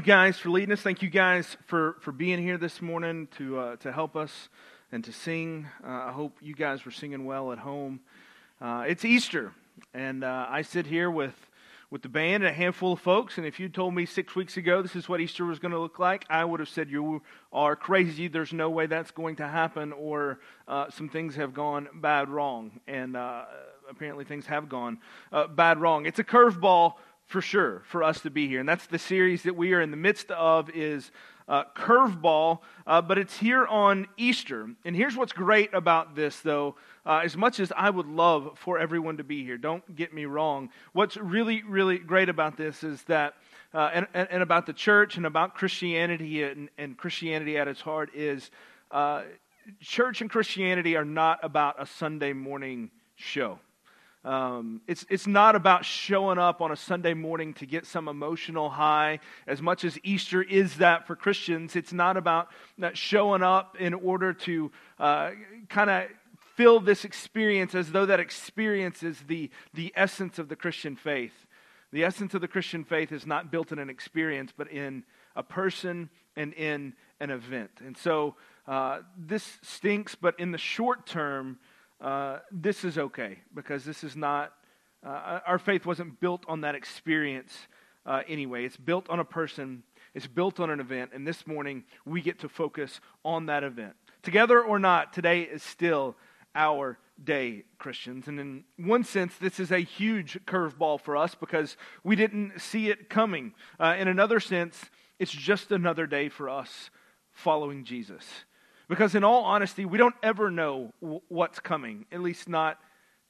[0.00, 0.80] you guys for leading us.
[0.80, 4.48] Thank you guys for, for being here this morning to, uh, to help us
[4.90, 5.66] and to sing.
[5.84, 8.00] Uh, I hope you guys were singing well at home.
[8.62, 9.52] Uh, it's Easter,
[9.92, 11.34] and uh, I sit here with,
[11.90, 13.36] with the band and a handful of folks.
[13.36, 15.78] And if you told me six weeks ago this is what Easter was going to
[15.78, 17.20] look like, I would have said you
[17.52, 18.26] are crazy.
[18.26, 22.80] There's no way that's going to happen, or uh, some things have gone bad wrong.
[22.88, 23.44] And uh,
[23.90, 24.96] apparently things have gone
[25.54, 26.06] bad wrong.
[26.06, 26.94] It's a curveball
[27.30, 28.58] for sure for us to be here.
[28.58, 31.12] And that's the series that we are in the midst of is
[31.46, 34.68] uh, curveball uh, but it's here on easter.
[34.84, 36.74] And here's what's great about this though
[37.06, 40.24] uh, as much as i would love for everyone to be here don't get me
[40.24, 43.34] wrong what's really really great about this is that
[43.72, 48.10] uh, and, and, about the church and about christianity and, and christianity at its heart
[48.14, 48.50] is
[48.90, 49.22] uh,
[49.80, 53.58] church and christianity are not about a sunday morning show
[54.22, 58.68] um, it's, it's not about showing up on a Sunday morning to get some emotional
[58.68, 59.20] high.
[59.46, 62.48] As much as Easter is that for Christians, it's not about
[62.92, 65.30] showing up in order to uh,
[65.70, 66.04] kind of
[66.56, 71.46] fill this experience as though that experience is the, the essence of the Christian faith.
[71.92, 75.42] The essence of the Christian faith is not built in an experience, but in a
[75.42, 77.70] person and in an event.
[77.84, 78.36] And so
[78.68, 81.58] uh, this stinks, but in the short term,
[82.00, 84.52] uh, this is okay because this is not,
[85.04, 87.52] uh, our faith wasn't built on that experience
[88.06, 88.64] uh, anyway.
[88.64, 89.82] It's built on a person,
[90.14, 93.94] it's built on an event, and this morning we get to focus on that event.
[94.22, 96.16] Together or not, today is still
[96.54, 98.28] our day, Christians.
[98.28, 102.88] And in one sense, this is a huge curveball for us because we didn't see
[102.88, 103.54] it coming.
[103.78, 104.86] Uh, in another sense,
[105.18, 106.90] it's just another day for us
[107.30, 108.24] following Jesus.
[108.90, 110.92] Because, in all honesty, we don't ever know
[111.28, 112.76] what's coming, at least not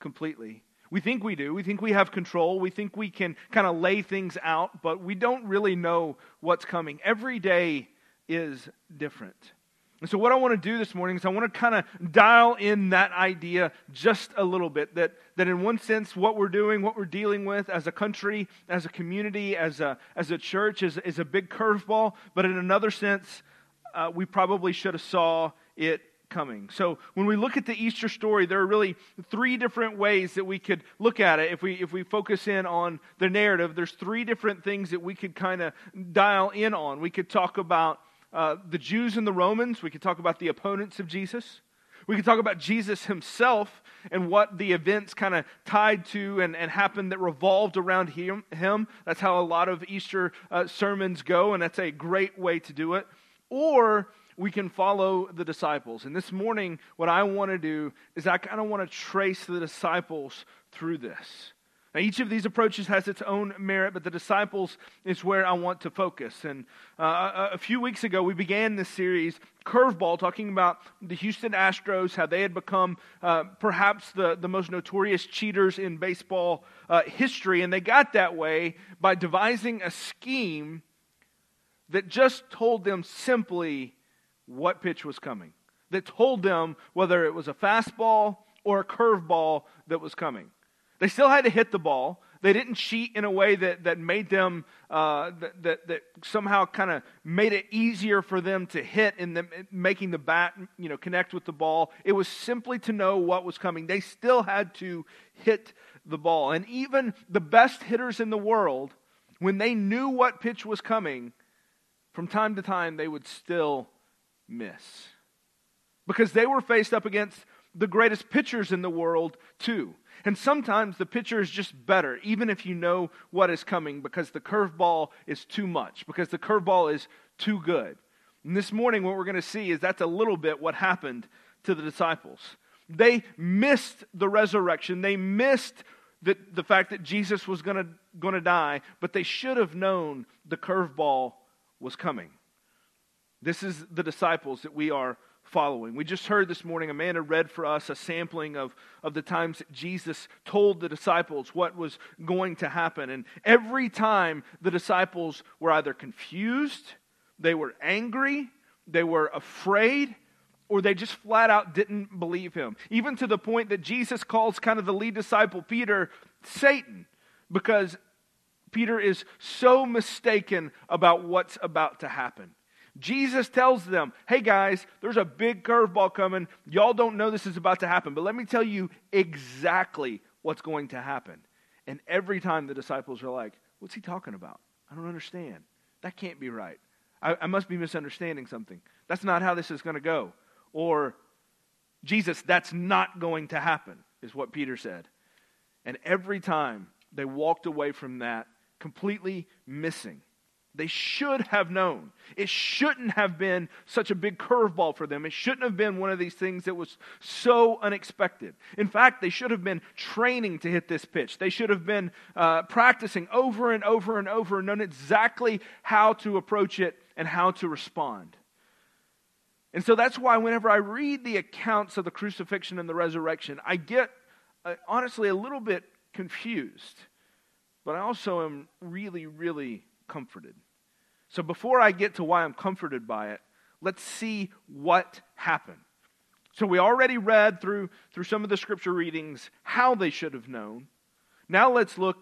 [0.01, 0.63] completely.
[0.91, 1.53] We think we do.
[1.53, 2.59] We think we have control.
[2.59, 6.65] We think we can kind of lay things out, but we don't really know what's
[6.65, 6.99] coming.
[7.05, 7.91] Every day
[8.27, 9.53] is different.
[10.01, 12.11] And so, what I want to do this morning is I want to kind of
[12.11, 14.95] dial in that idea just a little bit.
[14.95, 18.49] That, that in one sense, what we're doing, what we're dealing with as a country,
[18.71, 22.15] as a community, as a, as a church is, is a big curveball.
[22.35, 23.43] But in another sense,
[23.95, 26.71] uh, we probably should have saw it coming.
[26.73, 28.97] So when we look at the Easter story, there are really
[29.31, 31.53] three different ways that we could look at it.
[31.53, 35.15] If we if we focus in on the narrative, there's three different things that we
[35.15, 35.73] could kind of
[36.13, 37.01] dial in on.
[37.01, 38.01] We could talk about
[38.33, 39.83] uh, the Jews and the Romans.
[39.83, 41.61] We could talk about the opponents of Jesus.
[42.07, 46.57] We could talk about Jesus himself and what the events kind of tied to and,
[46.57, 48.89] and happened that revolved around him, him.
[49.05, 52.73] That's how a lot of Easter uh, sermons go, and that's a great way to
[52.73, 53.07] do it
[53.51, 56.07] or we can follow the disciples.
[56.07, 59.45] And this morning, what I want to do is I kind of want to trace
[59.45, 61.53] the disciples through this.
[61.95, 65.53] Now, each of these approaches has its own merit, but the disciples is where I
[65.53, 66.45] want to focus.
[66.45, 66.65] And
[67.01, 72.15] uh, a, few weeks ago, we began this series, Curveball, talking about the Houston Astros,
[72.15, 77.63] how they had become uh, perhaps the, the most notorious cheaters in baseball uh, history.
[77.63, 80.83] And they got that way by devising a scheme
[81.91, 83.95] that just told them simply
[84.47, 85.53] what pitch was coming,
[85.91, 90.51] that told them whether it was a fastball or a curveball that was coming.
[90.99, 92.23] They still had to hit the ball.
[92.43, 96.65] They didn't cheat in a way that, that made them, uh, that, that, that, somehow
[96.65, 100.97] kind of made it easier for them to hit the, making the bat, you know,
[100.97, 101.93] connect with the ball.
[102.05, 103.87] It was simply to know what was coming.
[103.87, 105.75] They still had to hit
[106.07, 106.53] the ball.
[106.53, 108.95] And even the best hitters in the world,
[109.39, 111.33] when they knew what pitch was coming,
[112.13, 113.89] from time to time they would still
[114.49, 115.09] miss.
[116.07, 117.45] Because they were faced up against
[117.75, 119.95] the greatest pitchers in the world, too.
[120.25, 124.31] And sometimes the pitcher is just better, even if you know what is coming, because
[124.31, 127.07] the curveball is too much, because the curveball is
[127.39, 127.97] too good.
[128.45, 131.29] And this morning, what we're going to see is that's a little bit what happened
[131.65, 132.41] to the disciples.
[132.89, 135.85] They missed the resurrection, they missed
[136.23, 140.57] the, the fact that Jesus was going to die, but they should have known the
[140.57, 141.35] curveball
[141.81, 142.31] was coming.
[143.43, 145.97] This is the disciples that we are following.
[145.97, 149.59] We just heard this morning, Amanda read for us a sampling of, of the times
[149.59, 153.11] that Jesus told the disciples what was going to happen.
[153.11, 156.93] And every time the disciples were either confused,
[157.39, 158.49] they were angry,
[158.87, 160.15] they were afraid,
[160.69, 162.77] or they just flat out didn't believe him.
[162.91, 166.11] Even to the point that Jesus calls kind of the lead disciple, Peter,
[166.45, 167.07] Satan,
[167.51, 167.97] because
[168.71, 172.51] Peter is so mistaken about what's about to happen.
[172.99, 176.49] Jesus tells them, hey guys, there's a big curveball coming.
[176.67, 180.61] Y'all don't know this is about to happen, but let me tell you exactly what's
[180.61, 181.41] going to happen.
[181.87, 184.61] And every time the disciples are like, what's he talking about?
[184.91, 185.59] I don't understand.
[186.03, 186.79] That can't be right.
[187.23, 188.81] I, I must be misunderstanding something.
[189.09, 190.33] That's not how this is going to go.
[190.73, 191.15] Or,
[192.05, 195.09] Jesus, that's not going to happen, is what Peter said.
[195.85, 198.47] And every time they walked away from that
[198.81, 200.23] completely missing.
[200.75, 202.13] They should have known.
[202.37, 205.27] It shouldn't have been such a big curveball for them.
[205.27, 208.55] It shouldn't have been one of these things that was so unexpected.
[208.79, 211.39] In fact, they should have been training to hit this pitch.
[211.39, 216.13] They should have been uh, practicing over and over and over and known exactly how
[216.15, 218.37] to approach it and how to respond.
[219.75, 223.61] And so that's why whenever I read the accounts of the crucifixion and the resurrection,
[223.67, 224.11] I get
[224.65, 227.01] uh, honestly a little bit confused.
[227.85, 230.55] But I also am really, really comforted.
[231.29, 233.41] So before I get to why I'm comforted by it,
[233.81, 235.79] let's see what happened.
[236.53, 240.49] So we already read through, through some of the scripture readings how they should have
[240.49, 240.89] known.
[241.49, 242.19] Now let's look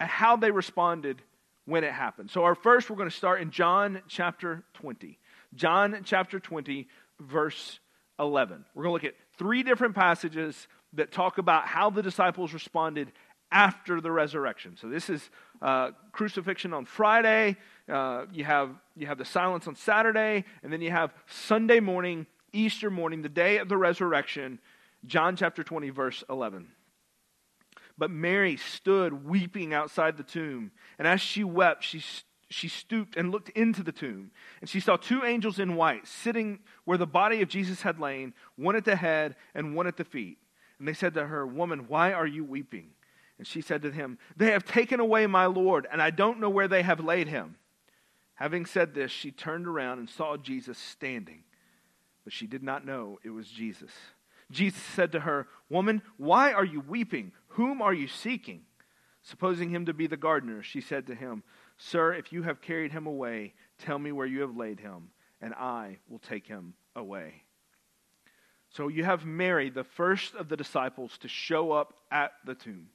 [0.00, 1.22] at how they responded
[1.66, 2.30] when it happened.
[2.30, 5.18] So our first we're going to start in John chapter 20.
[5.54, 6.88] John chapter 20
[7.20, 7.78] verse
[8.18, 8.64] 11.
[8.74, 13.12] We're going to look at three different passages that talk about how the disciples responded
[13.54, 14.76] after the resurrection.
[14.78, 15.30] So this is
[15.62, 17.56] uh, crucifixion on Friday.
[17.88, 22.26] Uh, you have you have the silence on Saturday, and then you have Sunday morning,
[22.52, 24.58] Easter morning, the day of the resurrection.
[25.06, 26.68] John chapter 20, verse 11.
[27.96, 32.02] But Mary stood weeping outside the tomb, and as she wept, she
[32.50, 36.58] she stooped and looked into the tomb, and she saw two angels in white sitting
[36.84, 40.04] where the body of Jesus had lain, one at the head and one at the
[40.04, 40.38] feet.
[40.78, 42.90] And they said to her, Woman, why are you weeping?
[43.38, 46.50] And she said to him, They have taken away my Lord, and I don't know
[46.50, 47.56] where they have laid him.
[48.34, 51.44] Having said this, she turned around and saw Jesus standing,
[52.24, 53.92] but she did not know it was Jesus.
[54.50, 57.32] Jesus said to her, Woman, why are you weeping?
[57.48, 58.62] Whom are you seeking?
[59.22, 61.42] Supposing him to be the gardener, she said to him,
[61.76, 65.10] Sir, if you have carried him away, tell me where you have laid him,
[65.40, 67.42] and I will take him away.
[68.68, 72.88] So you have Mary, the first of the disciples, to show up at the tomb.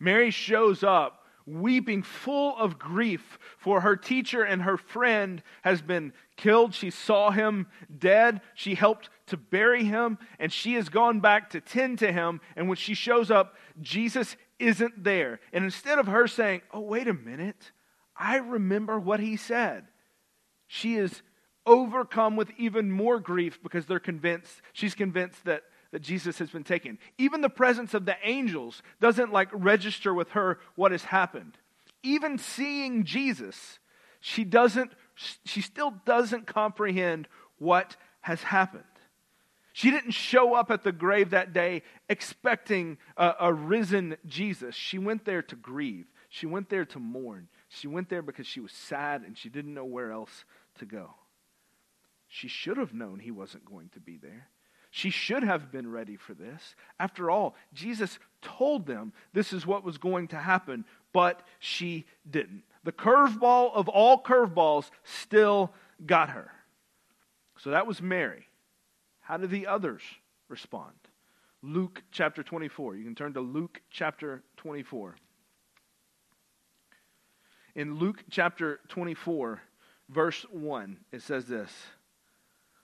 [0.00, 6.12] Mary shows up weeping, full of grief, for her teacher and her friend has been
[6.36, 6.74] killed.
[6.74, 7.66] She saw him
[7.98, 8.40] dead.
[8.54, 12.40] She helped to bury him, and she has gone back to tend to him.
[12.56, 15.40] And when she shows up, Jesus isn't there.
[15.52, 17.72] And instead of her saying, Oh, wait a minute,
[18.16, 19.84] I remember what he said,
[20.66, 21.22] she is
[21.66, 25.62] overcome with even more grief because they're convinced, she's convinced that
[25.92, 26.98] that Jesus has been taken.
[27.18, 31.58] Even the presence of the angels doesn't like register with her what has happened.
[32.02, 33.78] Even seeing Jesus,
[34.20, 34.92] she doesn't
[35.44, 37.28] she still doesn't comprehend
[37.58, 38.84] what has happened.
[39.72, 44.74] She didn't show up at the grave that day expecting a, a, risen Jesus.
[44.74, 46.06] She went there to grieve.
[46.28, 47.48] She went there to mourn.
[47.68, 50.44] She went there because she was sad and she didn't know where else
[50.78, 51.14] to go.
[52.28, 54.48] She should have known he wasn't going to be there.
[54.90, 56.74] She should have been ready for this.
[56.98, 62.64] After all, Jesus told them this is what was going to happen, but she didn't.
[62.82, 65.72] The curveball of all curveballs still
[66.04, 66.50] got her.
[67.58, 68.46] So that was Mary.
[69.20, 70.02] How did the others
[70.48, 70.94] respond?
[71.62, 72.96] Luke chapter 24.
[72.96, 75.16] You can turn to Luke chapter 24.
[77.76, 79.60] In Luke chapter 24,
[80.08, 81.70] verse 1, it says this.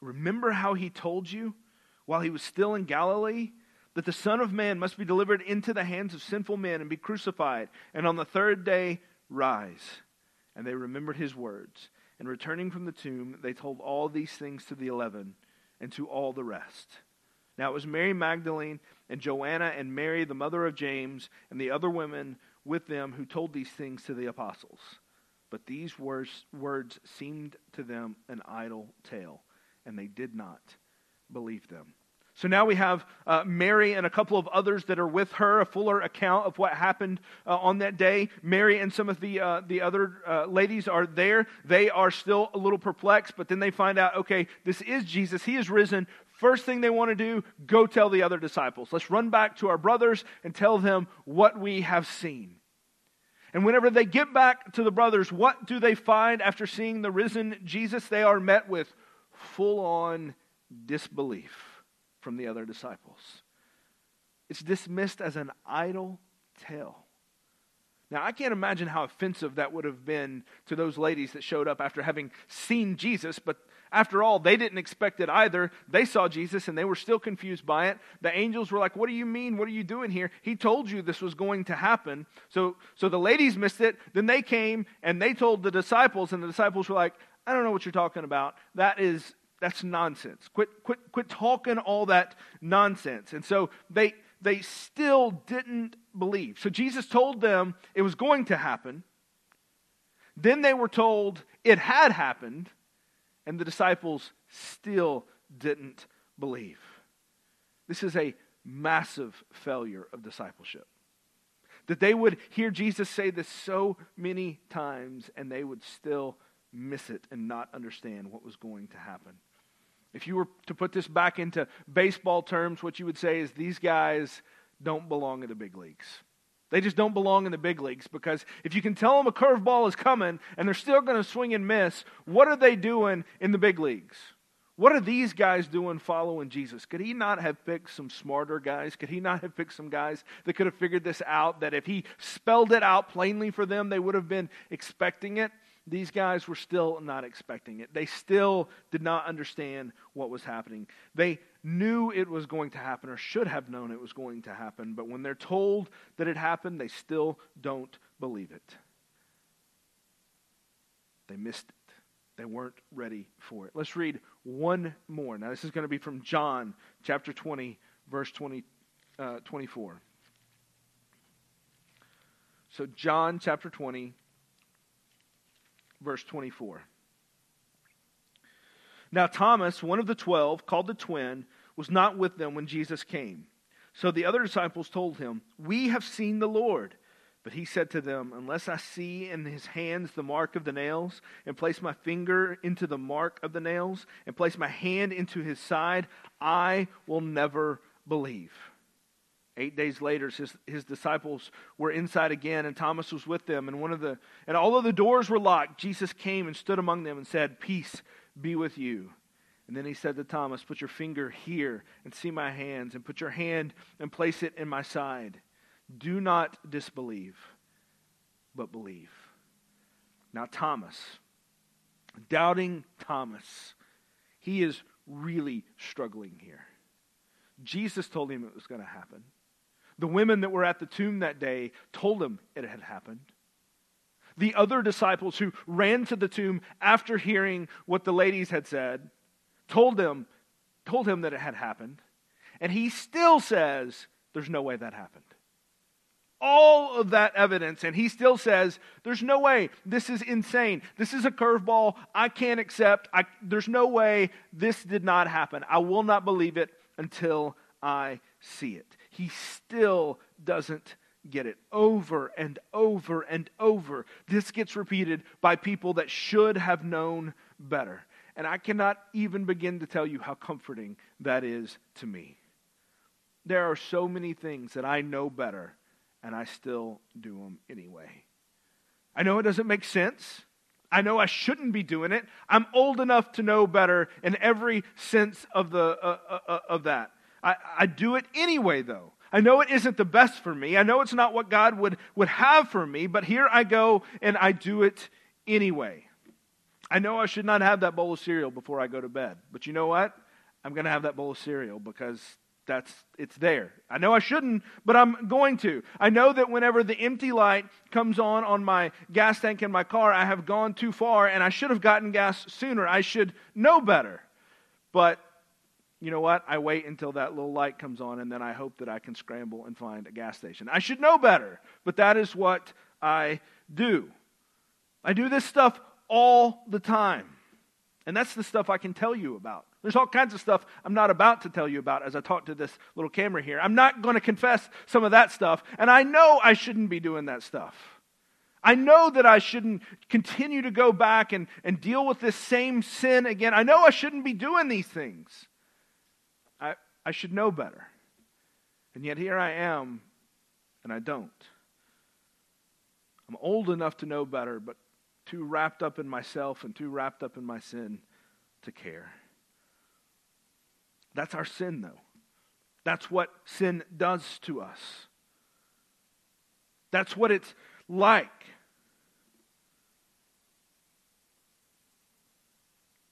[0.00, 1.54] Remember how he told you
[2.06, 3.52] while he was still in Galilee
[3.94, 6.88] that the Son of Man must be delivered into the hands of sinful men and
[6.88, 9.82] be crucified, and on the third day rise.
[10.56, 11.88] And they remembered his words.
[12.18, 15.34] And returning from the tomb, they told all these things to the eleven
[15.80, 16.88] and to all the rest.
[17.56, 21.70] Now it was Mary Magdalene and Joanna and Mary, the mother of James, and the
[21.70, 24.80] other women with them who told these things to the apostles.
[25.50, 29.42] But these words, words seemed to them an idle tale
[29.86, 30.60] and they did not
[31.32, 31.94] believe them.
[32.34, 35.60] So now we have uh, Mary and a couple of others that are with her,
[35.60, 38.30] a fuller account of what happened uh, on that day.
[38.42, 41.46] Mary and some of the, uh, the other uh, ladies are there.
[41.64, 45.44] They are still a little perplexed, but then they find out, okay, this is Jesus.
[45.44, 46.06] He is risen.
[46.32, 48.88] First thing they want to do, go tell the other disciples.
[48.90, 52.56] Let's run back to our brothers and tell them what we have seen.
[53.52, 57.10] And whenever they get back to the brothers, what do they find after seeing the
[57.10, 58.06] risen Jesus?
[58.06, 58.90] They are met with
[59.40, 60.34] full on
[60.86, 61.82] disbelief
[62.20, 63.42] from the other disciples.
[64.48, 66.20] It's dismissed as an idle
[66.66, 66.98] tale.
[68.10, 71.68] Now, I can't imagine how offensive that would have been to those ladies that showed
[71.68, 73.56] up after having seen Jesus, but
[73.92, 75.72] after all, they didn't expect it either.
[75.88, 77.98] They saw Jesus and they were still confused by it.
[78.20, 79.56] The angels were like, What do you mean?
[79.56, 80.30] What are you doing here?
[80.42, 82.26] He told you this was going to happen.
[82.48, 83.96] So, so the ladies missed it.
[84.12, 87.14] Then they came and they told the disciples, and the disciples were like,
[87.46, 88.54] I don't know what you're talking about.
[88.74, 90.48] That is that's nonsense.
[90.52, 93.32] Quit quit quit talking all that nonsense.
[93.32, 96.58] And so they they still didn't believe.
[96.58, 99.04] So Jesus told them it was going to happen.
[100.36, 102.70] Then they were told it had happened
[103.46, 106.06] and the disciples still didn't
[106.38, 106.78] believe.
[107.88, 110.86] This is a massive failure of discipleship.
[111.86, 116.36] That they would hear Jesus say this so many times and they would still
[116.72, 119.32] miss it and not understand what was going to happen.
[120.12, 123.52] If you were to put this back into baseball terms, what you would say is
[123.52, 124.42] these guys
[124.82, 126.06] don't belong in the big leagues.
[126.70, 129.32] They just don't belong in the big leagues because if you can tell them a
[129.32, 133.24] curveball is coming and they're still going to swing and miss, what are they doing
[133.40, 134.16] in the big leagues?
[134.76, 136.86] What are these guys doing following Jesus?
[136.86, 138.96] Could he not have picked some smarter guys?
[138.96, 141.60] Could he not have picked some guys that could have figured this out?
[141.60, 145.50] That if he spelled it out plainly for them, they would have been expecting it?
[145.86, 147.92] These guys were still not expecting it.
[147.92, 150.86] They still did not understand what was happening.
[151.14, 154.54] They knew it was going to happen or should have known it was going to
[154.54, 158.76] happen, but when they're told that it happened, they still don't believe it.
[161.28, 161.94] They missed it.
[162.36, 163.72] They weren't ready for it.
[163.74, 165.36] Let's read one more.
[165.36, 167.78] Now, this is going to be from John chapter 20,
[168.10, 168.64] verse 20,
[169.18, 170.00] uh, 24.
[172.70, 174.14] So, John chapter 20,
[176.00, 176.82] verse 24.
[179.12, 181.44] Now, Thomas, one of the twelve, called the twin,
[181.76, 183.46] was not with them when Jesus came.
[183.92, 186.94] So the other disciples told him, We have seen the Lord.
[187.42, 190.72] But he said to them, Unless I see in his hands the mark of the
[190.72, 195.12] nails, and place my finger into the mark of the nails, and place my hand
[195.12, 196.06] into his side,
[196.40, 198.52] I will never believe.
[199.56, 203.68] Eight days later, his, his disciples were inside again, and Thomas was with them.
[203.68, 207.02] And one of the and although the doors were locked, Jesus came and stood among
[207.02, 208.02] them and said, Peace
[208.40, 209.10] be with you.
[209.66, 213.04] And then he said to Thomas, Put your finger here and see my hands, and
[213.04, 215.40] put your hand and place it in my side.
[215.98, 217.36] Do not disbelieve,
[218.54, 219.10] but believe.
[220.32, 220.96] Now, Thomas,
[222.28, 223.74] doubting Thomas,
[224.38, 226.64] he is really struggling here.
[227.62, 229.24] Jesus told him it was going to happen.
[230.00, 233.20] The women that were at the tomb that day told him it had happened.
[234.38, 239.10] The other disciples who ran to the tomb after hearing what the ladies had said
[239.68, 240.26] told him,
[240.86, 242.00] told him that it had happened.
[242.62, 245.24] And he still says, There's no way that happened.
[246.40, 249.68] All of that evidence, and he still says, There's no way.
[249.84, 250.80] This is insane.
[250.96, 253.10] This is a curveball I can't accept.
[253.12, 255.62] I, there's no way this did not happen.
[255.68, 260.94] I will not believe it until I see it he still doesn't
[261.28, 264.06] get it over and over and over.
[264.26, 268.00] This gets repeated by people that should have known better.
[268.34, 272.38] And I cannot even begin to tell you how comforting that is to me.
[273.44, 275.74] There are so many things that I know better,
[276.22, 278.24] and I still do them anyway.
[279.14, 280.40] I know it doesn't make sense.
[280.90, 282.24] I know I shouldn't be doing it.
[282.48, 286.84] I'm old enough to know better in every sense of, the, uh, uh, uh of
[286.84, 287.10] that.
[287.42, 289.12] I, I do it anyway, though.
[289.32, 290.76] I know it isn't the best for me.
[290.76, 294.02] I know it's not what God would, would have for me, but here I go
[294.20, 295.08] and I do it
[295.46, 296.04] anyway.
[296.90, 299.36] I know I should not have that bowl of cereal before I go to bed,
[299.52, 300.16] but you know what?
[300.64, 302.20] I'm going to have that bowl of cereal because
[302.66, 303.72] that's it's there.
[303.88, 305.82] I know I shouldn't, but I'm going to.
[305.98, 309.84] I know that whenever the empty light comes on on my gas tank in my
[309.84, 312.86] car, I have gone too far and I should have gotten gas sooner.
[312.86, 314.20] I should know better.
[314.92, 315.18] But
[316.00, 316.44] you know what?
[316.48, 319.14] I wait until that little light comes on and then I hope that I can
[319.14, 320.68] scramble and find a gas station.
[320.72, 323.40] I should know better, but that is what I
[323.72, 324.10] do.
[325.04, 325.78] I do this stuff
[326.08, 327.26] all the time.
[328.06, 329.66] And that's the stuff I can tell you about.
[329.82, 332.46] There's all kinds of stuff I'm not about to tell you about as I talk
[332.46, 333.60] to this little camera here.
[333.60, 337.00] I'm not going to confess some of that stuff, and I know I shouldn't be
[337.00, 337.74] doing that stuff.
[338.62, 342.82] I know that I shouldn't continue to go back and, and deal with this same
[342.82, 343.54] sin again.
[343.54, 345.46] I know I shouldn't be doing these things.
[347.04, 347.86] I should know better.
[348.94, 350.02] And yet here I am,
[350.84, 351.30] and I don't.
[353.28, 354.76] I'm old enough to know better, but
[355.26, 358.00] too wrapped up in myself and too wrapped up in my sin
[358.62, 359.12] to care.
[361.14, 362.00] That's our sin, though.
[362.84, 365.06] That's what sin does to us.
[366.90, 367.54] That's what it's
[367.88, 368.46] like.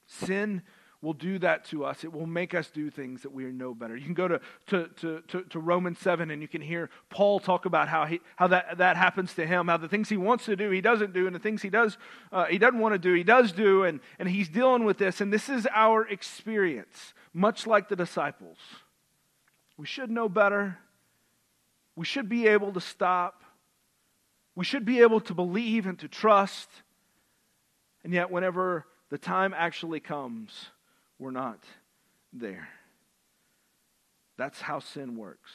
[0.07, 0.62] Sin
[1.00, 2.02] will do that to us.
[2.02, 3.97] It will make us do things that we know better.
[3.97, 7.38] You can go to, to, to, to, to Romans 7 and you can hear Paul
[7.38, 10.47] talk about how, he, how that, that happens to him, how the things he wants
[10.47, 11.99] to do, he doesn't do, and the things he does,
[12.33, 15.21] uh, he doesn't want to do, he does do, and, and he's dealing with this.
[15.21, 18.59] And this is our experience, much like the disciples.
[19.76, 20.78] We should know better.
[21.95, 23.45] We should be able to stop.
[24.57, 26.69] We should be able to believe and to trust.
[28.02, 30.71] And yet, whenever the time actually comes,
[31.19, 31.65] we're not
[32.33, 32.69] there.
[34.37, 35.51] That's how sin works.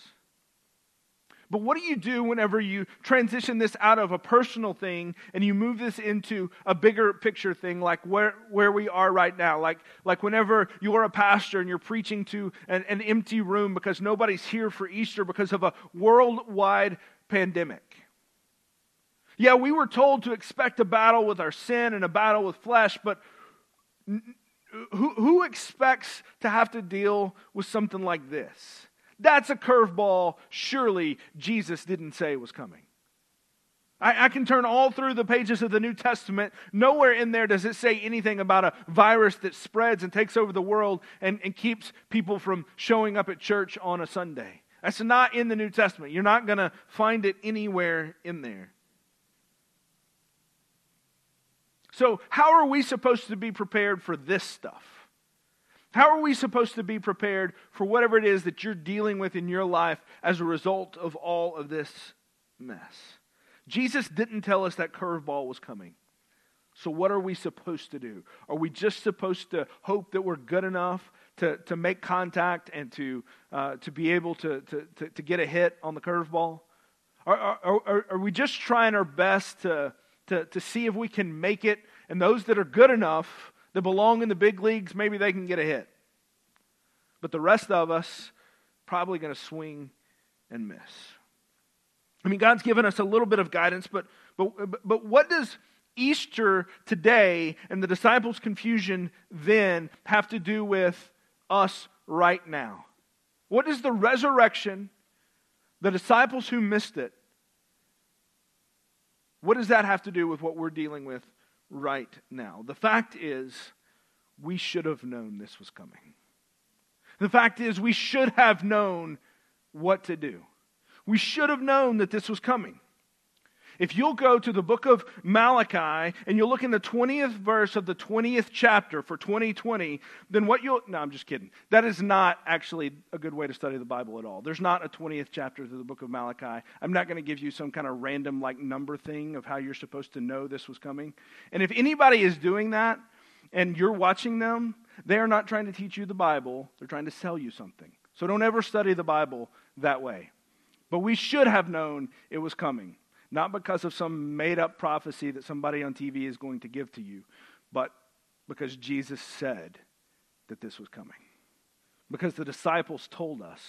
[1.50, 5.44] But what do you do whenever you transition this out of a personal thing and
[5.44, 9.60] you move this into a bigger picture thing, like where, where we are right now?
[9.60, 14.02] Like, like whenever you're a pastor and you're preaching to an, an empty room because
[14.02, 17.98] nobody's here for Easter because of a worldwide pandemic.
[19.38, 22.56] Yeah, we were told to expect a battle with our sin and a battle with
[22.58, 23.22] flesh, but
[24.92, 28.88] who, who expects to have to deal with something like this?
[29.20, 32.82] That's a curveball surely Jesus didn't say was coming.
[34.02, 36.54] I, I, can turn all through the pages of the New Testament.
[36.74, 40.52] Nowhere in there does it say anything about a virus that spreads and takes over
[40.52, 44.62] the world and, and keeps people from showing up at church on a Sunday.
[44.82, 46.12] That's not in the New Testament.
[46.12, 48.74] You're not going to find it anywhere in there.
[51.94, 54.84] So, how are we supposed to be prepared for this stuff?
[55.92, 59.36] How are we supposed to be prepared for whatever it is that you're dealing with
[59.36, 62.14] in your life as a result of all of this
[62.58, 63.20] mess?
[63.68, 65.94] Jesus didn't tell us that curveball was coming.
[66.74, 68.24] So, what are we supposed to do?
[68.50, 72.92] Are we just supposed to hope that we're good enough to, to make contact and
[72.94, 76.62] to, uh, to be able to, to, to, to, get a hit on the curveball?
[77.28, 79.94] Are, are, are, are we just trying our best to,
[80.28, 81.80] to, to see if we can make it.
[82.10, 85.46] And those that are good enough, that belong in the big leagues, maybe they can
[85.46, 85.88] get a hit.
[87.22, 88.32] But the rest of us,
[88.86, 89.90] probably going to swing
[90.52, 90.80] and miss.
[92.26, 94.06] I mean, God's given us a little bit of guidance, but,
[94.38, 95.58] but, but what does
[95.96, 101.12] Easter today and the disciples' confusion then have to do with
[101.50, 102.86] us right now?
[103.50, 104.90] What does the resurrection,
[105.82, 107.14] the disciples who missed it,
[109.44, 111.22] what does that have to do with what we're dealing with
[111.70, 112.64] right now?
[112.66, 113.54] The fact is,
[114.42, 116.16] we should have known this was coming.
[117.20, 119.18] The fact is, we should have known
[119.74, 120.42] what to do.
[121.06, 122.80] We should have known that this was coming.
[123.80, 127.76] If you'll go to the book of Malachi and you'll look in the 20th verse
[127.76, 130.82] of the 20th chapter for 2020, then what you'll.
[130.88, 131.52] No, I'm just kidding.
[131.70, 134.42] That is not actually a good way to study the Bible at all.
[134.42, 136.64] There's not a 20th chapter to the book of Malachi.
[136.82, 139.58] I'm not going to give you some kind of random, like, number thing of how
[139.58, 141.14] you're supposed to know this was coming.
[141.52, 143.00] And if anybody is doing that
[143.52, 147.06] and you're watching them, they are not trying to teach you the Bible, they're trying
[147.06, 147.92] to sell you something.
[148.14, 150.30] So don't ever study the Bible that way.
[150.92, 152.98] But we should have known it was coming
[153.34, 156.92] not because of some made up prophecy that somebody on TV is going to give
[156.92, 157.24] to you,
[157.72, 157.90] but
[158.48, 159.80] because Jesus said
[160.50, 161.18] that this was coming.
[162.12, 163.60] Because the disciples told us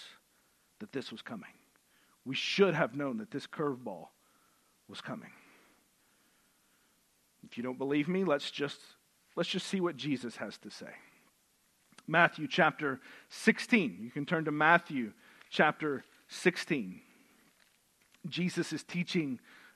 [0.79, 1.49] that this was coming.
[2.25, 4.09] We should have known that this curveball
[4.87, 5.31] was coming.
[7.49, 8.79] If you don't believe me, let's just
[9.35, 10.93] let's just see what Jesus has to say.
[12.05, 12.99] Matthew chapter
[13.29, 13.97] 16.
[13.99, 15.13] You can turn to Matthew
[15.49, 17.01] chapter 16.
[18.27, 19.39] Jesus is teaching,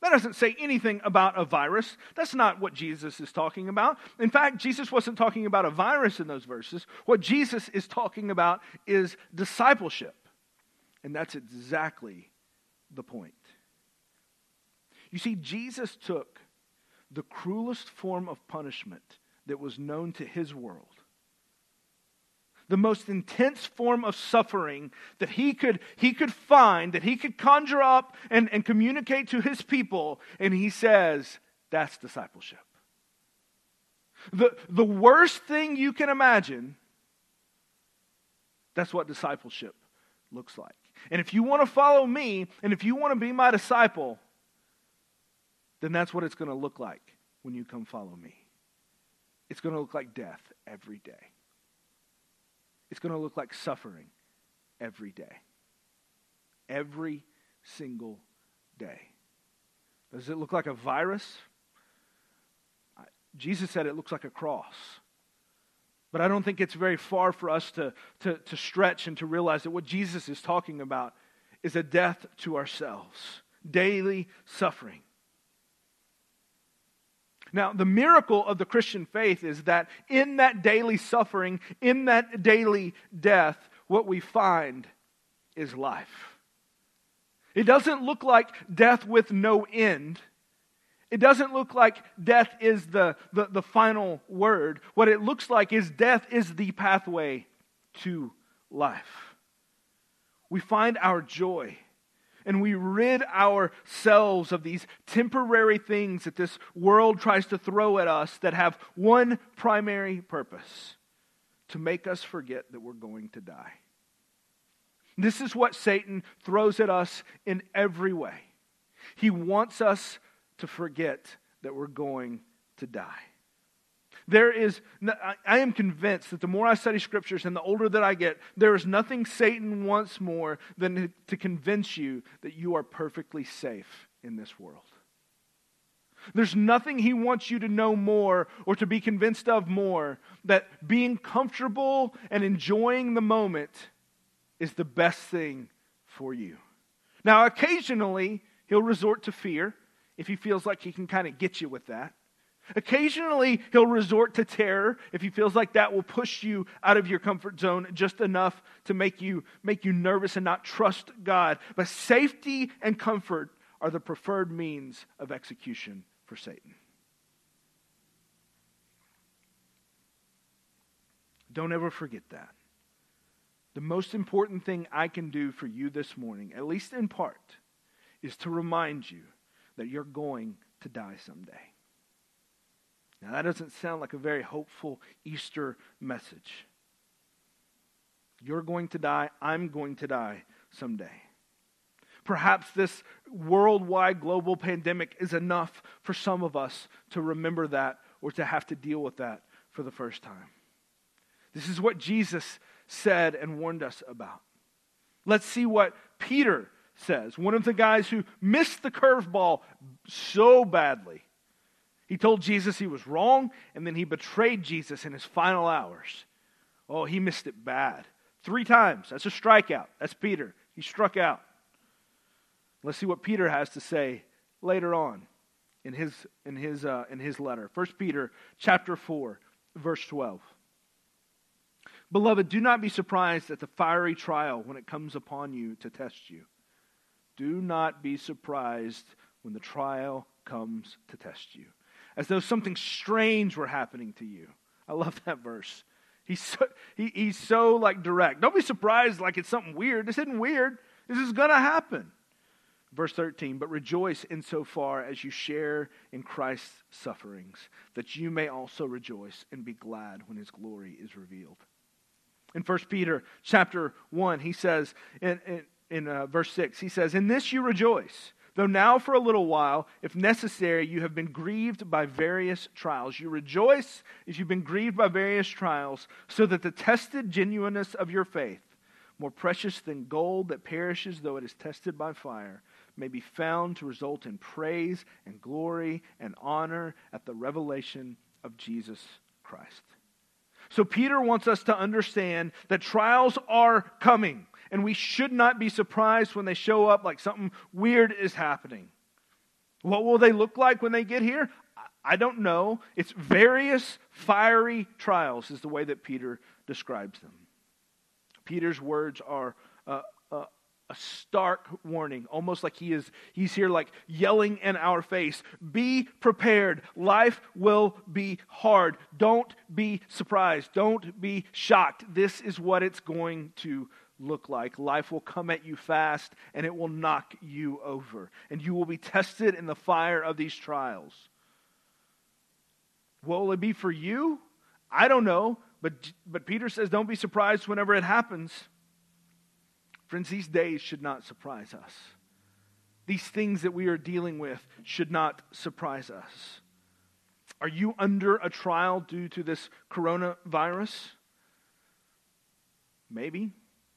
[0.00, 1.96] That doesn't say anything about a virus.
[2.14, 3.98] That's not what Jesus is talking about.
[4.18, 6.86] In fact, Jesus wasn't talking about a virus in those verses.
[7.04, 10.14] What Jesus is talking about is discipleship.
[11.04, 12.30] And that's exactly
[12.94, 13.34] the point.
[15.10, 16.40] You see, Jesus took
[17.10, 20.99] the cruelest form of punishment that was known to his world
[22.70, 27.36] the most intense form of suffering that he could, he could find, that he could
[27.36, 30.20] conjure up and, and communicate to his people.
[30.38, 32.60] And he says, that's discipleship.
[34.32, 36.76] The, the worst thing you can imagine,
[38.76, 39.74] that's what discipleship
[40.30, 40.76] looks like.
[41.10, 44.16] And if you want to follow me, and if you want to be my disciple,
[45.80, 48.34] then that's what it's going to look like when you come follow me.
[49.48, 51.32] It's going to look like death every day.
[52.90, 54.06] It's going to look like suffering
[54.80, 55.40] every day.
[56.68, 57.24] Every
[57.62, 58.18] single
[58.78, 59.00] day.
[60.12, 61.38] Does it look like a virus?
[63.36, 64.74] Jesus said it looks like a cross.
[66.12, 69.26] But I don't think it's very far for us to, to, to stretch and to
[69.26, 71.14] realize that what Jesus is talking about
[71.62, 75.02] is a death to ourselves, daily suffering.
[77.52, 82.42] Now, the miracle of the Christian faith is that in that daily suffering, in that
[82.42, 84.86] daily death, what we find
[85.56, 86.36] is life.
[87.54, 90.20] It doesn't look like death with no end.
[91.10, 94.80] It doesn't look like death is the, the, the, final word.
[94.94, 97.46] What it looks like is death is the pathway
[98.02, 98.32] to
[98.70, 99.34] life.
[100.50, 101.76] We find our joy
[102.50, 108.08] and we rid ourselves of these temporary things that this world tries to throw at
[108.08, 110.96] us that have one primary purpose
[111.68, 113.74] to make us forget that we're going to die.
[115.16, 118.34] This is what Satan throws at us in every way.
[119.14, 120.18] He wants us
[120.58, 122.40] to forget that we're going
[122.78, 123.29] to die.
[124.30, 124.80] There is,
[125.44, 128.38] I am convinced that the more I study scriptures and the older that I get,
[128.56, 134.08] there is nothing Satan wants more than to convince you that you are perfectly safe
[134.22, 134.84] in this world.
[136.32, 140.86] There's nothing he wants you to know more or to be convinced of more that
[140.86, 143.72] being comfortable and enjoying the moment
[144.60, 145.68] is the best thing
[146.06, 146.56] for you.
[147.24, 149.74] Now, occasionally, he'll resort to fear
[150.16, 152.14] if he feels like he can kind of get you with that.
[152.76, 157.08] Occasionally, he'll resort to terror if he feels like that will push you out of
[157.08, 161.58] your comfort zone just enough to make you, make you nervous and not trust God.
[161.76, 166.74] But safety and comfort are the preferred means of execution for Satan.
[171.52, 172.50] Don't ever forget that.
[173.74, 177.56] The most important thing I can do for you this morning, at least in part,
[178.22, 179.22] is to remind you
[179.76, 181.69] that you're going to die someday.
[183.22, 186.66] Now, that doesn't sound like a very hopeful Easter message.
[188.42, 189.30] You're going to die.
[189.42, 191.10] I'm going to die someday.
[192.24, 198.30] Perhaps this worldwide global pandemic is enough for some of us to remember that or
[198.32, 200.50] to have to deal with that for the first time.
[201.54, 204.40] This is what Jesus said and warned us about.
[205.26, 207.36] Let's see what Peter says.
[207.36, 209.60] One of the guys who missed the curveball
[210.06, 211.22] so badly.
[212.10, 216.26] He told Jesus he was wrong, and then he betrayed Jesus in his final hours.
[216.90, 218.06] Oh, he missed it bad.
[218.42, 219.08] Three times.
[219.08, 219.86] That's a strikeout.
[219.98, 220.54] That's Peter.
[220.76, 221.40] He struck out.
[222.84, 224.24] Let's see what Peter has to say
[224.60, 225.26] later on
[225.84, 226.12] in his,
[226.44, 227.70] in his, uh, in his letter.
[227.72, 229.40] 1 Peter chapter 4,
[229.76, 230.42] verse 12.
[232.12, 235.88] Beloved, do not be surprised at the fiery trial when it comes upon you to
[235.88, 236.44] test you
[237.40, 239.06] do not be surprised
[239.40, 241.64] when the trial comes to test you,
[242.20, 244.46] as though something strange were happening to you.
[244.86, 245.84] I love that verse.
[246.26, 248.42] He's so, he, he's so like direct.
[248.42, 250.04] Don't be surprised like it's something weird.
[250.04, 250.76] This isn't weird.
[251.08, 252.12] This is going to happen.
[252.92, 257.56] Verse 13, but rejoice insofar as you share in Christ's sufferings,
[257.94, 261.56] that you may also rejoice and be glad when his glory is revealed.
[262.54, 266.80] In 1 Peter chapter 1, he says, in, in, in uh, verse 6.
[266.80, 271.00] He says, In this you rejoice, though now for a little while, if necessary, you
[271.00, 273.18] have been grieved by various trials.
[273.18, 278.10] You rejoice as you've been grieved by various trials, so that the tested genuineness of
[278.10, 278.60] your faith,
[279.18, 282.62] more precious than gold that perishes though it is tested by fire,
[282.98, 288.58] may be found to result in praise and glory and honor at the revelation of
[288.58, 289.02] Jesus
[289.42, 289.84] Christ.
[290.68, 295.68] So, Peter wants us to understand that trials are coming and we should not be
[295.68, 298.88] surprised when they show up like something weird is happening.
[299.82, 301.50] What will they look like when they get here?
[302.04, 302.80] I don't know.
[302.96, 307.32] It's various fiery trials, is the way that Peter describes them.
[308.44, 309.54] Peter's words are
[310.90, 315.44] a stark warning, almost like he is he's here like yelling in our face.
[315.70, 316.82] Be prepared.
[316.96, 318.96] Life will be hard.
[319.16, 320.72] Don't be surprised.
[320.74, 322.12] Don't be shocked.
[322.12, 323.88] This is what it's going to
[324.20, 324.78] look like.
[324.78, 328.30] Life will come at you fast and it will knock you over.
[328.50, 331.12] And you will be tested in the fire of these trials.
[333.24, 334.38] What will it be for you?
[334.90, 338.52] I don't know, but, but Peter says, don't be surprised whenever it happens.
[340.06, 341.94] Friends, these days should not surprise us.
[343.06, 346.60] These things that we are dealing with should not surprise us.
[347.60, 351.10] Are you under a trial due to this coronavirus?
[353.10, 353.52] Maybe.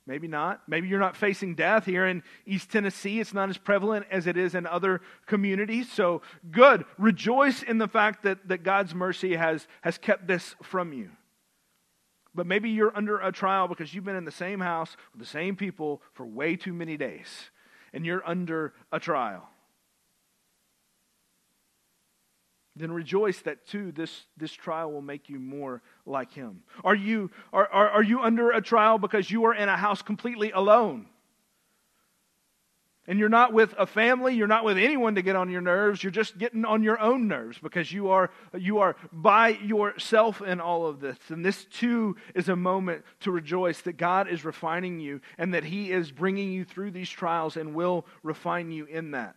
[0.05, 0.61] Maybe not.
[0.67, 3.21] Maybe you're not facing death here in East Tennessee.
[3.21, 5.89] It's not as prevalent as it is in other communities.
[5.89, 6.83] So, good.
[6.97, 11.09] Rejoice in the fact that, that God's mercy has, has kept this from you.
[12.35, 15.27] But maybe you're under a trial because you've been in the same house with the
[15.27, 17.51] same people for way too many days,
[17.93, 19.47] and you're under a trial.
[22.75, 26.63] Then rejoice that too this, this trial will make you more like him.
[26.83, 30.01] Are you, are, are, are you under a trial because you are in a house
[30.01, 31.07] completely alone?
[33.05, 36.01] And you're not with a family, you're not with anyone to get on your nerves,
[36.01, 40.61] you're just getting on your own nerves because you are, you are by yourself in
[40.61, 41.17] all of this.
[41.27, 45.65] And this too is a moment to rejoice that God is refining you and that
[45.65, 49.35] He is bringing you through these trials and will refine you in that.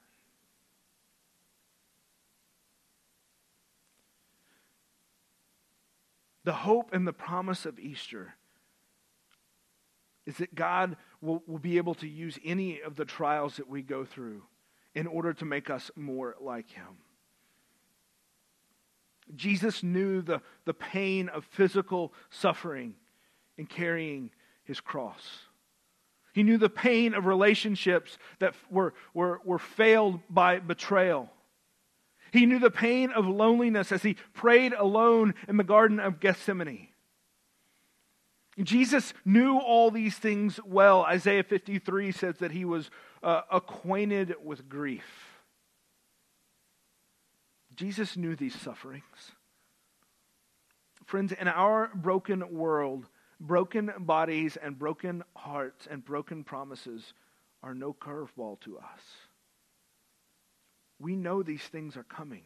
[6.46, 8.34] The hope and the promise of Easter
[10.26, 13.82] is that God will, will be able to use any of the trials that we
[13.82, 14.44] go through
[14.94, 16.98] in order to make us more like Him.
[19.34, 22.94] Jesus knew the, the pain of physical suffering
[23.58, 24.30] in carrying
[24.62, 25.40] his cross.
[26.32, 31.28] He knew the pain of relationships that were, were, were failed by betrayal.
[32.36, 36.88] He knew the pain of loneliness as he prayed alone in the Garden of Gethsemane.
[38.62, 41.02] Jesus knew all these things well.
[41.02, 42.90] Isaiah 53 says that he was
[43.22, 45.06] uh, acquainted with grief.
[47.74, 49.32] Jesus knew these sufferings.
[51.06, 53.06] Friends, in our broken world,
[53.40, 57.14] broken bodies and broken hearts and broken promises
[57.62, 59.25] are no curveball to us.
[60.98, 62.42] We know these things are coming.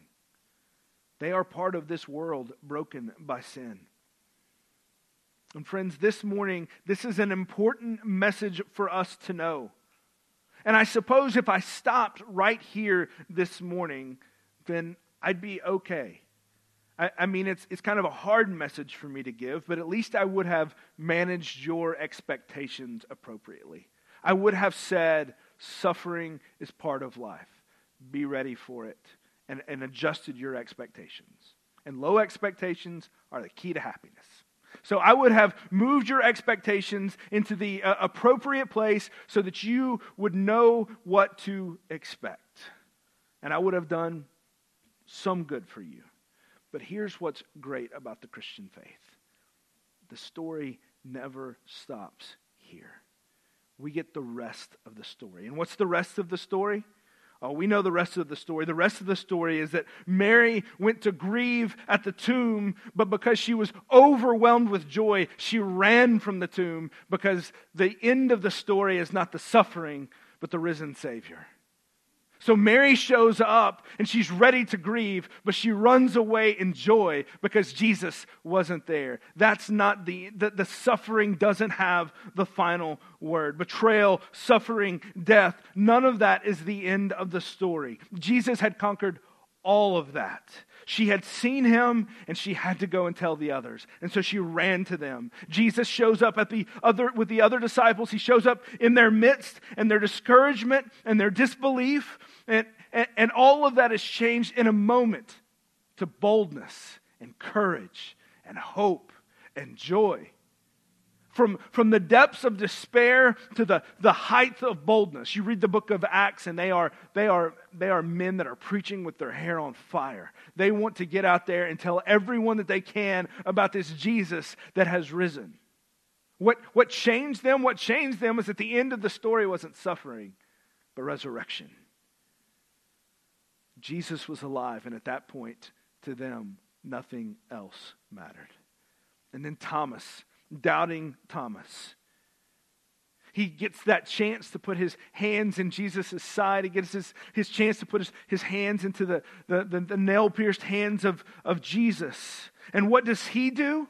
[1.19, 3.81] They are part of this world broken by sin.
[5.53, 9.71] And friends, this morning, this is an important message for us to know.
[10.65, 14.17] And I suppose if I stopped right here this morning,
[14.65, 16.21] then I'd be okay.
[16.97, 19.79] I, I, mean, it's, it's kind of a hard message for me to give, but
[19.79, 23.87] at least I would have managed your expectations appropriately.
[24.23, 27.60] I would have said, suffering is part of life
[28.09, 28.99] be ready for it,
[29.47, 31.55] and, and adjusted your expectations.
[31.85, 34.25] And low expectations are the key to happiness.
[34.83, 39.99] So I would have moved your expectations into the uh, appropriate place so that you
[40.17, 42.59] would know what to expect.
[43.43, 44.25] And I would have done
[45.05, 46.03] some good for you.
[46.71, 49.17] But here's what's great about the Christian faith
[50.09, 53.01] the story never stops here.
[53.77, 55.47] We get the rest of the story.
[55.47, 56.83] And what's the rest of the story?
[57.41, 58.65] Oh, we know the rest of the story.
[58.65, 63.09] The rest of the story is that Mary went to grieve at the tomb, but
[63.09, 68.43] because she was overwhelmed with joy, she ran from the tomb because the end of
[68.43, 70.07] the story is not the suffering,
[70.39, 71.47] but the risen Savior.
[72.41, 77.25] So Mary shows up and she's ready to grieve, but she runs away in joy
[77.41, 79.19] because Jesus wasn't there.
[79.35, 83.59] That's not the, the, the, suffering doesn't have the final word.
[83.59, 87.99] Betrayal, suffering, death, none of that is the end of the story.
[88.15, 89.19] Jesus had conquered
[89.63, 90.51] all of that.
[90.85, 93.85] She had seen him and she had to go and tell the others.
[94.01, 95.31] And so she ran to them.
[95.47, 98.11] Jesus shows up at the other with the other disciples.
[98.11, 103.31] He shows up in their midst and their discouragement and their disbelief and, and, and
[103.31, 105.35] all of that is changed in a moment
[105.97, 109.11] to boldness and courage and hope
[109.55, 110.29] and joy.
[111.31, 115.33] From, from the depths of despair to the, the height of boldness.
[115.35, 118.47] You read the book of Acts, and they are, they, are, they are men that
[118.47, 120.33] are preaching with their hair on fire.
[120.57, 124.57] They want to get out there and tell everyone that they can about this Jesus
[124.73, 125.53] that has risen.
[126.37, 127.61] What, what changed them?
[127.61, 130.33] What changed them was at the end of the story wasn't suffering,
[130.95, 131.69] but resurrection.
[133.79, 138.49] Jesus was alive, and at that point, to them, nothing else mattered.
[139.33, 140.23] And then Thomas,
[140.59, 141.95] doubting Thomas,
[143.33, 146.65] he gets that chance to put his hands in Jesus' side.
[146.65, 149.97] He gets his, his chance to put his, his hands into the, the, the, the
[149.97, 152.49] nail pierced hands of, of Jesus.
[152.73, 153.87] And what does he do?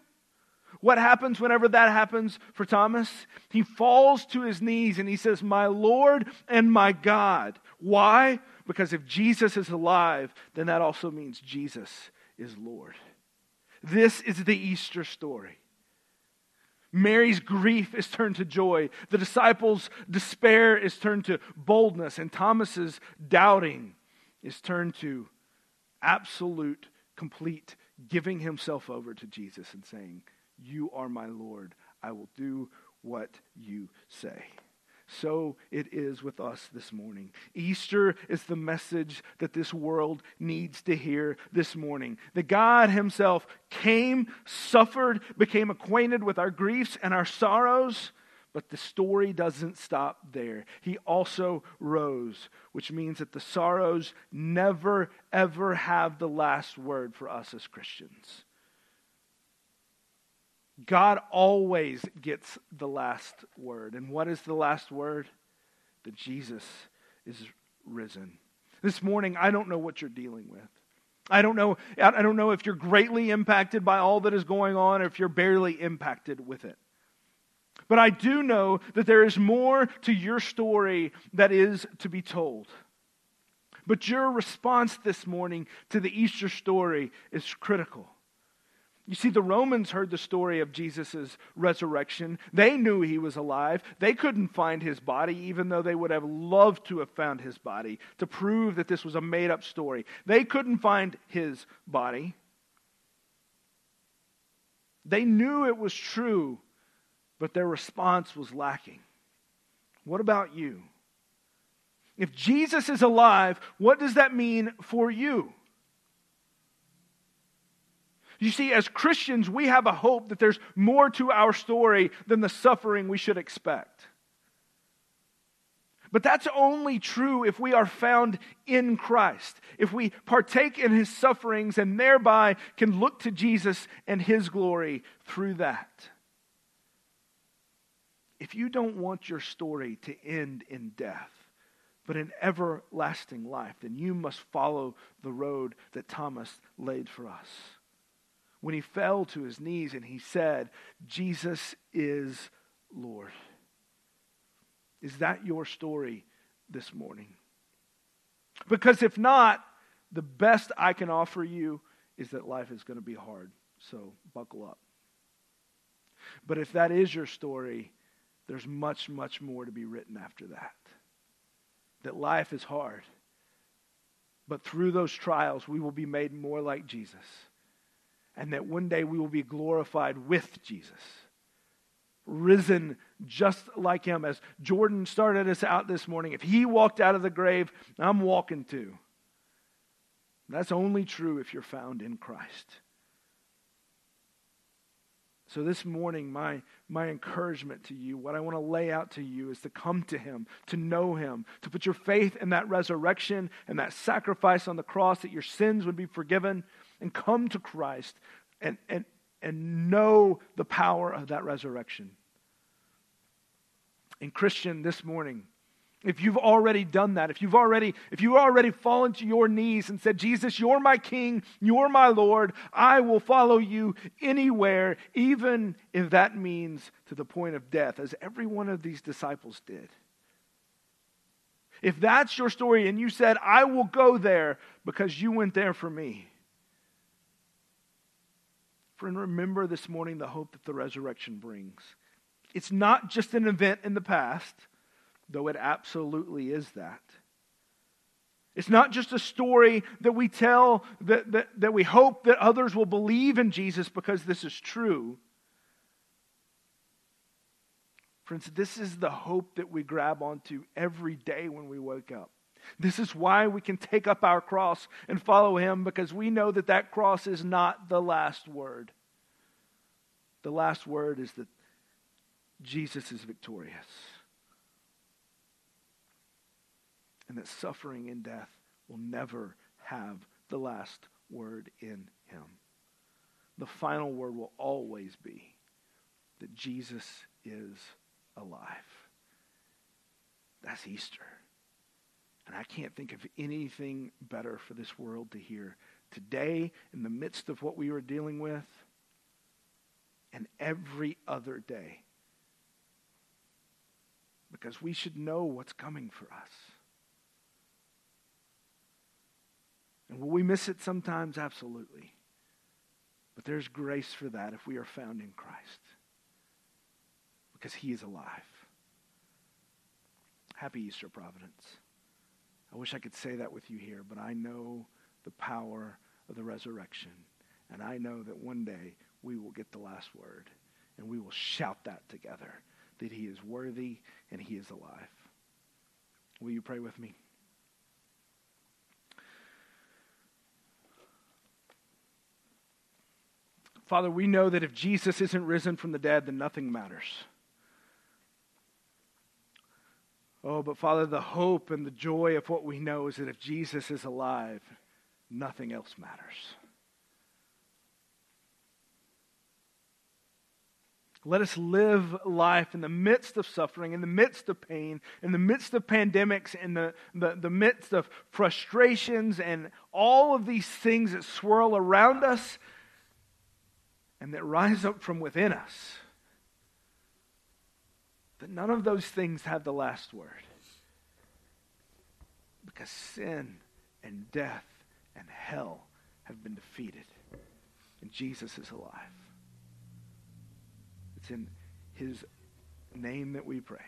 [0.80, 3.10] What happens whenever that happens for Thomas?
[3.50, 7.60] He falls to his knees and he says, My Lord and my God.
[7.80, 8.40] Why?
[8.68, 12.96] Because if Jesus is alive, then that also means Jesus is Lord.
[13.84, 15.58] This is the Easter story.
[16.92, 18.90] Mary's grief is turned to joy.
[19.10, 22.20] The disciples' despair is turned to boldness.
[22.20, 23.96] And Thomas's doubting
[24.44, 25.28] is turned to
[26.02, 27.76] absolute, complete
[28.10, 30.22] giving himself over to Jesus and saying,
[30.58, 31.76] You are my Lord.
[32.04, 32.70] I will do
[33.02, 34.44] what you say.
[35.20, 37.32] So it is with us this morning.
[37.54, 42.18] Easter is the message that this world needs to hear this morning.
[42.34, 48.12] That God Himself came, suffered, became acquainted with our griefs and our sorrows,
[48.54, 50.66] but the story doesn't stop there.
[50.82, 57.30] He also rose, which means that the sorrows never, ever have the last word for
[57.30, 58.46] us as Christians.
[60.86, 63.96] God always gets the last word.
[63.96, 65.28] And what is the last word?
[66.04, 66.64] That Jesus
[67.26, 67.38] is
[67.86, 68.38] risen.
[68.82, 70.68] This morning, I don't know what you're dealing with.
[71.30, 74.76] I don't know, I don't know if you're greatly impacted by all that is going
[74.76, 76.78] on or if you're barely impacted with it.
[77.88, 82.22] But I do know that there is more to your story that is to be
[82.22, 82.68] told.
[83.86, 88.10] But your response this morning to the Easter story is critical.
[89.12, 92.40] You see, the Romans heard the story of Jesus' resurrection.
[92.54, 93.84] They knew he was alive.
[94.00, 97.58] They couldn't find his body, even though they would have loved to have found his
[97.58, 100.06] body to prove that this was a made up story.
[100.26, 102.36] They couldn't find his body.
[105.04, 106.58] They knew it was true,
[107.38, 109.02] but their response was lacking.
[110.06, 110.84] What about you?
[112.18, 115.52] If Jesus is alive, what does that mean for you?
[118.42, 122.42] You see, as Christians, we have a hope that there's more to our story than
[122.42, 124.08] the suffering we should expect.
[126.12, 131.08] But that's only true if we are found in Christ, if we partake in his
[131.08, 136.10] sufferings and thereby can look to Jesus and his glory through that.
[138.40, 141.32] If you don't want your story to end in death,
[142.08, 147.48] but in everlasting life, then you must follow the road that Thomas laid for us
[148.62, 150.70] when he fell to his knees and he said,
[151.06, 152.50] Jesus is
[152.96, 153.32] Lord.
[155.02, 156.26] Is that your story
[156.70, 157.34] this morning?
[158.70, 159.64] Because if not,
[160.12, 161.82] the best I can offer you
[162.18, 163.52] is that life is going to be hard.
[163.80, 164.78] So buckle up.
[166.46, 167.92] But if that is your story,
[168.48, 170.76] there's much, much more to be written after that.
[172.04, 173.04] That life is hard.
[174.48, 177.16] But through those trials, we will be made more like Jesus
[178.36, 180.92] and that one day we will be glorified with Jesus.
[182.26, 184.26] Risen just like him.
[184.26, 188.22] As Jordan started us out this morning, if he walked out of the grave, I'm
[188.22, 188.98] walking too.
[190.50, 192.68] That's only true if you're found in Christ.
[195.54, 199.22] So, this morning, my, my encouragement to you, what I want to lay out to
[199.22, 202.70] you, is to come to Him, to know Him, to put your faith in that
[202.70, 206.64] resurrection and that sacrifice on the cross that your sins would be forgiven,
[207.02, 208.16] and come to Christ
[208.62, 209.06] and, and,
[209.42, 212.12] and know the power of that resurrection.
[214.22, 215.44] And Christian, this morning,
[216.04, 219.90] if you've already done that, if you've already, if you've already fallen to your knees
[219.90, 225.76] and said, Jesus, you're my king, you're my Lord, I will follow you anywhere, even
[225.94, 229.90] if that means to the point of death, as every one of these disciples did.
[231.84, 235.74] If that's your story and you said, I will go there because you went there
[235.74, 236.31] for me,
[239.02, 241.82] Friend, remember this morning the hope that the resurrection brings.
[242.54, 244.54] It's not just an event in the past,
[245.28, 247.02] though it absolutely is that.
[248.54, 252.76] It's not just a story that we tell that, that, that we hope that others
[252.76, 255.18] will believe in Jesus because this is true.
[258.26, 262.30] Friends, this is the hope that we grab onto every day when we wake up.
[262.80, 266.52] This is why we can take up our cross and follow him because we know
[266.52, 268.92] that that cross is not the last word.
[270.44, 271.48] The last word is that
[272.62, 273.86] Jesus is victorious.
[277.28, 278.50] And that suffering and death
[278.88, 280.18] will never have
[280.50, 282.44] the last word in him.
[283.58, 285.56] The final word will always be
[286.40, 287.06] that Jesus
[287.46, 287.78] is
[288.36, 288.60] alive.
[290.64, 291.26] That's Easter.
[292.48, 295.78] And I can't think of anything better for this world to hear
[296.12, 298.66] today, in the midst of what we are dealing with,
[300.34, 302.02] and every other day.
[304.52, 306.52] Because we should know what's coming for us.
[310.10, 311.38] And will we miss it sometimes?
[311.38, 312.14] Absolutely.
[313.36, 315.80] But there's grace for that if we are found in Christ
[317.54, 318.26] because he is alive.
[320.56, 321.78] Happy Easter, Providence.
[322.74, 324.86] I wish I could say that with you here, but I know
[325.24, 325.98] the power
[326.30, 327.12] of the resurrection.
[327.72, 330.50] And I know that one day we will get the last word
[330.98, 332.54] and we will shout that together
[333.00, 333.98] that he is worthy
[334.32, 335.10] and he is alive.
[336.40, 337.16] Will you pray with me?
[343.86, 347.26] Father, we know that if Jesus isn't risen from the dead, then nothing matters.
[350.44, 353.38] Oh, but Father, the hope and the joy of what we know is that if
[353.38, 354.62] Jesus is alive,
[355.30, 356.56] nothing else matters.
[361.24, 365.32] Let us live life in the midst of suffering, in the midst of pain, in
[365.32, 370.66] the midst of pandemics, in the, the, the midst of frustrations and all of these
[370.66, 372.58] things that swirl around us
[374.20, 375.98] and that rise up from within us
[378.42, 380.44] that none of those things have the last word.
[382.66, 383.58] Because sin
[384.04, 384.66] and death
[385.16, 385.86] and hell
[386.24, 387.06] have been defeated.
[388.02, 389.21] And Jesus is alive.
[391.32, 391.48] In
[391.94, 392.26] his
[392.94, 393.80] name that we pray.